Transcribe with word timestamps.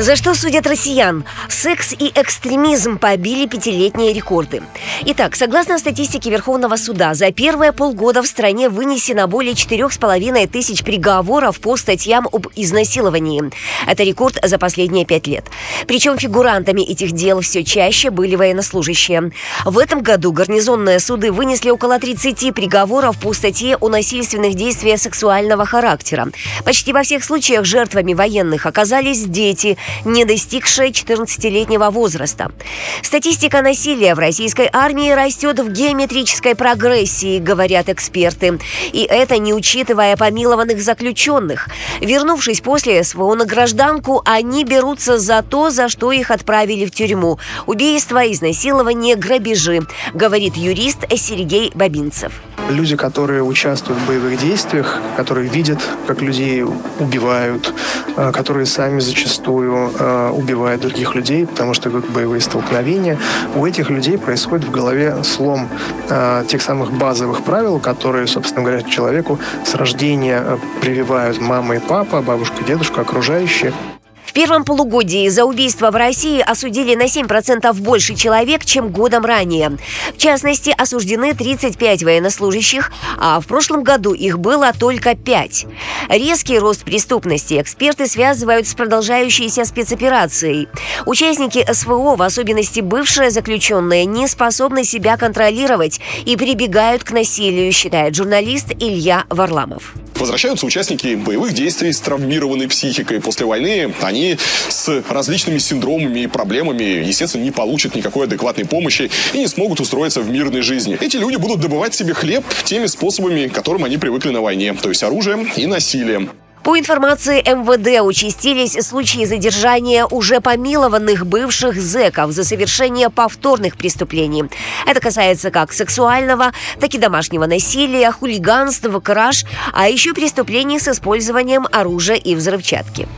За 0.00 0.16
что 0.16 0.34
судят 0.34 0.66
россиян? 0.66 1.26
Секс 1.50 1.92
и 1.92 2.10
экстремизм 2.14 2.96
побили 2.96 3.46
пятилетние 3.46 4.14
рекорды. 4.14 4.62
Итак, 5.04 5.36
согласно 5.36 5.78
статистике 5.78 6.30
Верховного 6.30 6.76
суда, 6.76 7.12
за 7.12 7.30
первые 7.32 7.72
полгода 7.72 8.22
в 8.22 8.26
стране 8.26 8.70
вынесено 8.70 9.26
более 9.26 9.54
четырех 9.54 9.92
с 9.92 9.98
половиной 9.98 10.46
тысяч 10.46 10.82
приговоров 10.84 11.60
по 11.60 11.76
статьям 11.76 12.26
об 12.32 12.46
изнасиловании. 12.56 13.50
Это 13.86 14.02
рекорд 14.02 14.38
за 14.42 14.56
последние 14.56 15.04
пять 15.04 15.26
лет. 15.26 15.44
Причем 15.86 16.16
фигурантами 16.16 16.80
этих 16.80 17.12
дел 17.12 17.42
все 17.42 17.62
чаще 17.62 18.08
были 18.08 18.36
военнослужащие. 18.36 19.32
В 19.66 19.78
этом 19.78 20.00
году 20.00 20.32
гарнизонные 20.32 20.98
суды 20.98 21.30
вынесли 21.30 21.68
около 21.68 21.98
30 21.98 22.54
приговоров 22.54 23.18
по 23.18 23.34
статье 23.34 23.76
о 23.76 23.90
насильственных 23.90 24.54
действиях 24.54 24.98
сексуального 24.98 25.66
характера. 25.66 26.28
Почти 26.64 26.94
во 26.94 27.02
всех 27.02 27.22
случаях 27.22 27.66
жертвами 27.66 28.14
военных 28.14 28.64
оказались 28.64 29.24
дети– 29.24 29.76
не 30.04 30.24
достигшая 30.24 30.90
14-летнего 30.90 31.90
возраста. 31.90 32.50
Статистика 33.02 33.62
насилия 33.62 34.14
в 34.14 34.18
российской 34.18 34.68
армии 34.72 35.10
растет 35.10 35.58
в 35.60 35.70
геометрической 35.70 36.54
прогрессии, 36.54 37.38
говорят 37.38 37.88
эксперты. 37.88 38.58
И 38.92 39.02
это 39.02 39.38
не 39.38 39.54
учитывая 39.54 40.16
помилованных 40.16 40.80
заключенных. 40.80 41.68
Вернувшись 42.00 42.60
после 42.60 43.02
СВО 43.04 43.34
на 43.34 43.44
гражданку, 43.44 44.22
они 44.24 44.64
берутся 44.64 45.18
за 45.18 45.42
то, 45.42 45.70
за 45.70 45.88
что 45.88 46.12
их 46.12 46.30
отправили 46.30 46.86
в 46.86 46.90
тюрьму. 46.90 47.38
Убийство, 47.66 48.20
изнасилование, 48.30 49.16
грабежи, 49.16 49.80
говорит 50.14 50.56
юрист 50.56 50.98
Сергей 51.16 51.70
Бабинцев 51.74 52.32
люди, 52.70 52.96
которые 52.96 53.42
участвуют 53.42 54.00
в 54.00 54.06
боевых 54.06 54.38
действиях, 54.38 55.00
которые 55.16 55.48
видят, 55.48 55.78
как 56.06 56.22
людей 56.22 56.64
убивают, 56.98 57.74
э, 58.16 58.32
которые 58.32 58.66
сами 58.66 59.00
зачастую 59.00 59.92
э, 59.98 60.30
убивают 60.30 60.82
других 60.82 61.14
людей, 61.14 61.46
потому 61.46 61.74
что 61.74 61.90
как 61.90 62.08
боевые 62.10 62.40
столкновения, 62.40 63.18
у 63.54 63.66
этих 63.66 63.90
людей 63.90 64.18
происходит 64.18 64.66
в 64.66 64.70
голове 64.70 65.22
слом 65.24 65.68
э, 66.08 66.44
тех 66.48 66.62
самых 66.62 66.92
базовых 66.92 67.42
правил, 67.42 67.80
которые, 67.80 68.26
собственно 68.26 68.62
говоря, 68.62 68.82
человеку 68.82 69.38
с 69.64 69.74
рождения 69.74 70.58
прививают 70.80 71.40
мама 71.40 71.76
и 71.76 71.78
папа, 71.78 72.22
бабушка, 72.22 72.64
дедушка, 72.64 73.02
окружающие. 73.02 73.72
В 74.30 74.32
первом 74.32 74.64
полугодии 74.64 75.28
за 75.28 75.44
убийство 75.44 75.90
в 75.90 75.96
России 75.96 76.40
осудили 76.40 76.94
на 76.94 77.06
7% 77.06 77.72
больше 77.74 78.14
человек, 78.14 78.64
чем 78.64 78.90
годом 78.90 79.24
ранее. 79.24 79.76
В 80.14 80.18
частности, 80.18 80.72
осуждены 80.78 81.34
35 81.34 82.04
военнослужащих, 82.04 82.92
а 83.18 83.40
в 83.40 83.48
прошлом 83.48 83.82
году 83.82 84.12
их 84.12 84.38
было 84.38 84.72
только 84.72 85.16
5. 85.16 85.66
Резкий 86.10 86.60
рост 86.60 86.84
преступности 86.84 87.60
эксперты 87.60 88.06
связывают 88.06 88.68
с 88.68 88.74
продолжающейся 88.74 89.64
спецоперацией. 89.64 90.68
Участники 91.06 91.66
СВО, 91.68 92.14
в 92.14 92.22
особенности 92.22 92.78
бывшие 92.78 93.32
заключенные, 93.32 94.04
не 94.04 94.28
способны 94.28 94.84
себя 94.84 95.16
контролировать 95.16 96.00
и 96.24 96.36
прибегают 96.36 97.02
к 97.02 97.10
насилию, 97.10 97.72
считает 97.72 98.14
журналист 98.14 98.70
Илья 98.78 99.24
Варламов. 99.28 99.92
Возвращаются 100.20 100.66
участники 100.66 101.14
боевых 101.14 101.54
действий 101.54 101.92
с 101.92 102.00
травмированной 102.00 102.68
психикой. 102.68 103.22
После 103.22 103.46
войны 103.46 103.94
они 104.02 104.36
с 104.68 105.02
различными 105.08 105.56
синдромами 105.56 106.20
и 106.20 106.26
проблемами, 106.26 106.84
естественно, 106.84 107.42
не 107.42 107.50
получат 107.50 107.94
никакой 107.94 108.26
адекватной 108.26 108.66
помощи 108.66 109.10
и 109.32 109.38
не 109.38 109.46
смогут 109.46 109.80
устроиться 109.80 110.20
в 110.20 110.28
мирной 110.28 110.60
жизни. 110.60 110.98
Эти 111.00 111.16
люди 111.16 111.36
будут 111.36 111.60
добывать 111.60 111.94
себе 111.94 112.12
хлеб 112.12 112.44
теми 112.64 112.84
способами, 112.84 113.46
к 113.46 113.54
которым 113.54 113.84
они 113.84 113.96
привыкли 113.96 114.28
на 114.28 114.42
войне, 114.42 114.74
то 114.74 114.90
есть 114.90 115.02
оружием 115.02 115.48
и 115.56 115.66
насилием. 115.66 116.30
По 116.62 116.78
информации 116.78 117.40
МВД, 117.40 118.02
участились 118.02 118.72
случаи 118.86 119.24
задержания 119.24 120.04
уже 120.04 120.40
помилованных 120.40 121.26
бывших 121.26 121.80
зэков 121.80 122.32
за 122.32 122.44
совершение 122.44 123.08
повторных 123.08 123.78
преступлений. 123.78 124.44
Это 124.86 125.00
касается 125.00 125.50
как 125.50 125.72
сексуального, 125.72 126.52
так 126.78 126.94
и 126.94 126.98
домашнего 126.98 127.46
насилия, 127.46 128.10
хулиганства, 128.12 129.00
краж, 129.00 129.44
а 129.72 129.88
еще 129.88 130.12
преступлений 130.12 130.78
с 130.78 130.88
использованием 130.88 131.66
оружия 131.72 132.16
и 132.16 132.34
взрывчатки. 132.34 133.08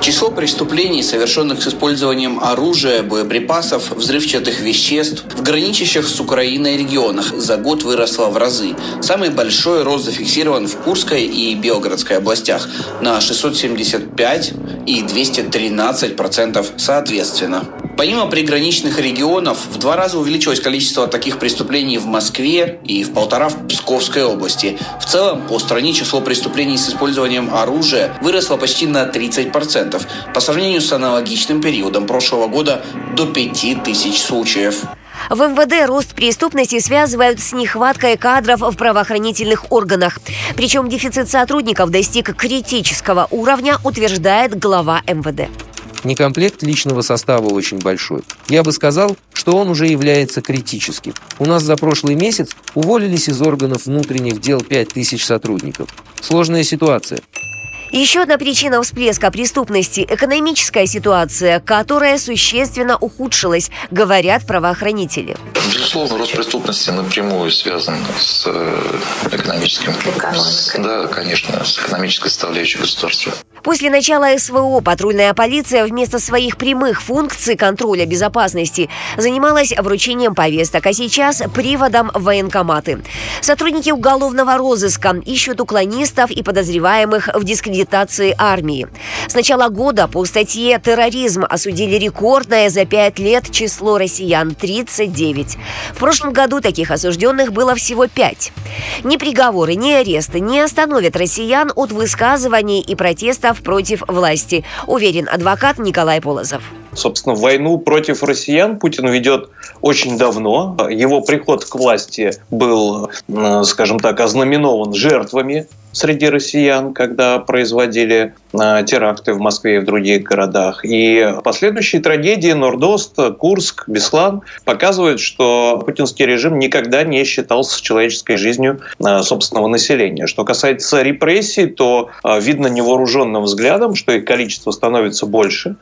Число 0.00 0.30
преступлений, 0.30 1.02
совершенных 1.02 1.62
с 1.62 1.68
использованием 1.68 2.40
оружия, 2.42 3.02
боеприпасов, 3.02 3.90
взрывчатых 3.90 4.60
веществ 4.60 5.24
в 5.36 5.42
граничащих 5.42 6.06
с 6.08 6.20
Украиной 6.20 6.76
регионах 6.76 7.34
за 7.36 7.56
год 7.56 7.82
выросло 7.82 8.26
в 8.26 8.36
разы. 8.36 8.74
Самый 9.02 9.30
большой 9.30 9.82
рост 9.82 10.06
зафиксирован 10.06 10.68
в 10.68 10.76
Курской 10.76 11.24
и 11.24 11.54
Белгородской 11.54 12.16
областях 12.16 12.68
на 13.00 13.20
675 13.20 14.52
и 14.86 15.02
213 15.02 16.16
процентов 16.16 16.72
соответственно. 16.76 17.79
Помимо 18.00 18.24
приграничных 18.28 18.98
регионов, 18.98 19.58
в 19.70 19.76
два 19.76 19.94
раза 19.94 20.18
увеличилось 20.18 20.58
количество 20.58 21.06
таких 21.06 21.38
преступлений 21.38 21.98
в 21.98 22.06
Москве 22.06 22.80
и 22.82 23.04
в 23.04 23.12
полтора 23.12 23.50
в 23.50 23.68
Псковской 23.68 24.24
области. 24.24 24.78
В 24.98 25.04
целом, 25.04 25.46
по 25.46 25.58
стране 25.58 25.92
число 25.92 26.22
преступлений 26.22 26.78
с 26.78 26.88
использованием 26.88 27.52
оружия 27.52 28.16
выросло 28.22 28.56
почти 28.56 28.86
на 28.86 29.04
30%, 29.04 30.02
по 30.32 30.40
сравнению 30.40 30.80
с 30.80 30.90
аналогичным 30.92 31.60
периодом 31.60 32.06
прошлого 32.06 32.46
года 32.46 32.82
до 33.18 33.26
5000 33.26 34.18
случаев. 34.18 34.80
В 35.28 35.38
МВД 35.38 35.86
рост 35.86 36.14
преступности 36.14 36.78
связывают 36.78 37.38
с 37.38 37.52
нехваткой 37.52 38.16
кадров 38.16 38.60
в 38.60 38.76
правоохранительных 38.78 39.70
органах. 39.70 40.20
Причем 40.56 40.88
дефицит 40.88 41.28
сотрудников 41.28 41.90
достиг 41.90 42.34
критического 42.34 43.28
уровня, 43.30 43.76
утверждает 43.84 44.58
глава 44.58 45.02
МВД. 45.06 45.50
Некомплект 46.04 46.62
личного 46.62 47.02
состава 47.02 47.48
очень 47.48 47.78
большой. 47.78 48.22
Я 48.48 48.62
бы 48.62 48.72
сказал, 48.72 49.16
что 49.32 49.56
он 49.56 49.68
уже 49.68 49.86
является 49.86 50.40
критическим. 50.40 51.14
У 51.38 51.46
нас 51.46 51.62
за 51.62 51.76
прошлый 51.76 52.14
месяц 52.14 52.50
уволились 52.74 53.28
из 53.28 53.40
органов 53.42 53.86
внутренних 53.86 54.40
дел 54.40 54.60
5000 54.60 55.22
сотрудников. 55.24 55.88
Сложная 56.20 56.62
ситуация. 56.62 57.20
Еще 57.92 58.22
одна 58.22 58.38
причина 58.38 58.80
всплеска 58.82 59.32
преступности– 59.32 60.06
экономическая 60.08 60.86
ситуация, 60.86 61.58
которая 61.58 62.18
существенно 62.18 62.96
ухудшилась, 62.96 63.68
говорят 63.90 64.46
правоохранители. 64.46 65.36
Безусловно, 65.74 66.18
рост 66.18 66.32
преступности 66.32 66.90
напрямую 66.90 67.50
связан 67.50 67.96
с 68.16 68.44
э, 68.46 68.98
экономическим. 69.32 69.92
Экономикой. 69.92 70.82
Да, 70.84 71.06
конечно, 71.08 71.64
с 71.64 71.78
экономической 71.80 72.28
составляющей 72.28 72.78
государства. 72.78 73.32
После 73.62 73.90
начала 73.90 74.38
СВО 74.38 74.80
патрульная 74.80 75.34
полиция 75.34 75.84
вместо 75.84 76.18
своих 76.18 76.56
прямых 76.56 77.02
функций 77.02 77.56
контроля 77.56 78.06
безопасности 78.06 78.88
занималась 79.18 79.72
вручением 79.76 80.34
повесток, 80.34 80.86
а 80.86 80.92
сейчас 80.92 81.42
приводом 81.54 82.10
в 82.14 82.22
военкоматы. 82.22 83.02
Сотрудники 83.42 83.90
уголовного 83.90 84.56
розыска 84.56 85.14
ищут 85.26 85.60
уклонистов 85.60 86.30
и 86.30 86.42
подозреваемых 86.42 87.28
в 87.34 87.44
дискредитации 87.44 88.34
армии. 88.38 88.88
С 89.26 89.34
начала 89.34 89.68
года 89.68 90.08
по 90.08 90.24
статье 90.24 90.80
«Терроризм» 90.82 91.44
осудили 91.48 91.96
рекордное 91.96 92.70
за 92.70 92.84
пять 92.86 93.18
лет 93.18 93.50
число 93.50 93.98
россиян– 93.98 94.54
39. 94.60 95.58
В 95.94 95.98
прошлом 95.98 96.32
году 96.32 96.60
таких 96.60 96.90
осужденных 96.90 97.52
было 97.52 97.74
всего 97.74 98.06
пять. 98.06 98.52
Ни 99.04 99.16
приговоры, 99.16 99.74
ни 99.74 99.92
аресты 99.92 100.40
не 100.40 100.60
остановят 100.60 101.16
россиян 101.16 101.72
от 101.74 101.92
высказываний 101.92 102.80
и 102.80 102.94
протестов 102.94 103.49
против 103.58 104.02
власти, 104.08 104.64
уверен 104.86 105.28
адвокат 105.30 105.78
Николай 105.78 106.20
Полозов. 106.20 106.62
Собственно, 106.94 107.34
войну 107.34 107.78
против 107.78 108.22
россиян 108.22 108.78
Путин 108.78 109.08
ведет 109.08 109.48
очень 109.80 110.18
давно. 110.18 110.76
Его 110.90 111.20
приход 111.20 111.64
к 111.64 111.74
власти 111.76 112.32
был, 112.50 113.10
э, 113.28 113.62
скажем 113.64 114.00
так, 114.00 114.20
ознаменован 114.20 114.92
жертвами 114.92 115.68
среди 115.92 116.28
россиян, 116.28 116.92
когда 116.92 117.38
производили 117.38 118.34
э, 118.52 118.84
теракты 118.84 119.34
в 119.34 119.40
Москве 119.40 119.76
и 119.76 119.78
в 119.78 119.84
других 119.84 120.24
городах. 120.24 120.84
И 120.84 121.34
последующие 121.44 122.02
трагедии 122.02 122.52
Нордост, 122.52 123.16
Курск, 123.38 123.88
Беслан 123.88 124.42
показывают, 124.64 125.20
что 125.20 125.82
путинский 125.84 126.26
режим 126.26 126.58
никогда 126.58 127.04
не 127.04 127.24
считался 127.24 127.82
человеческой 127.82 128.36
жизнью 128.36 128.80
э, 128.98 129.22
собственного 129.22 129.68
населения. 129.68 130.26
Что 130.26 130.44
касается 130.44 131.02
репрессий, 131.02 131.66
то 131.66 132.10
видно 132.24 132.66
невооруженным 132.66 133.44
взглядом, 133.44 133.94
что 133.94 134.12
их 134.12 134.24
количество 134.24 134.70
становится 134.72 135.26
больше. 135.26 135.76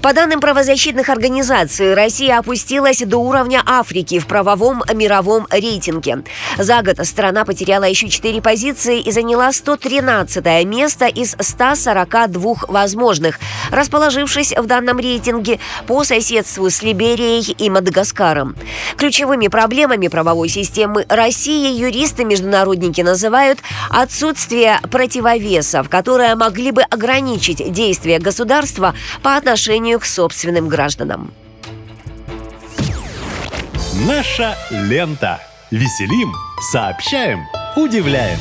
По 0.00 0.12
данным 0.12 0.40
правозащитных 0.40 1.08
организаций, 1.08 1.94
Россия 1.94 2.38
опустилась 2.38 2.98
до 3.00 3.18
уровня 3.18 3.62
Африки 3.66 4.18
в 4.18 4.26
правовом 4.26 4.82
мировом 4.94 5.46
рейтинге. 5.50 6.22
За 6.58 6.82
год 6.82 6.96
страна 7.06 7.44
потеряла 7.44 7.84
еще 7.84 8.08
4 8.08 8.40
позиции 8.40 9.00
и 9.00 9.10
заняла 9.12 9.52
113 9.52 10.64
место 10.64 11.06
из 11.06 11.36
142 11.38 12.54
возможных, 12.68 13.38
расположившись 13.70 14.52
в 14.56 14.66
данном 14.66 14.98
рейтинге 14.98 15.58
по 15.86 16.04
соседству 16.04 16.70
с 16.70 16.82
Либерией 16.82 17.54
и 17.58 17.68
Мадагаскаром. 17.68 18.56
Ключевыми 18.96 19.48
проблемами 19.48 20.08
правовой 20.08 20.48
системы 20.48 21.04
России 21.08 21.76
юристы-международники 21.78 23.00
называют 23.00 23.58
отсутствие 23.90 24.80
противовесов, 24.90 25.88
которые 25.88 26.34
могли 26.34 26.70
бы 26.70 26.82
ограничить 26.82 27.72
действия 27.72 28.18
государства 28.18 28.94
по 29.22 29.36
отношению 29.82 30.00
к 30.00 30.04
собственным 30.04 30.68
гражданам. 30.68 31.34
Наша 34.06 34.56
лента. 34.70 35.40
Веселим, 35.70 36.32
сообщаем, 36.70 37.40
удивляем. 37.76 38.38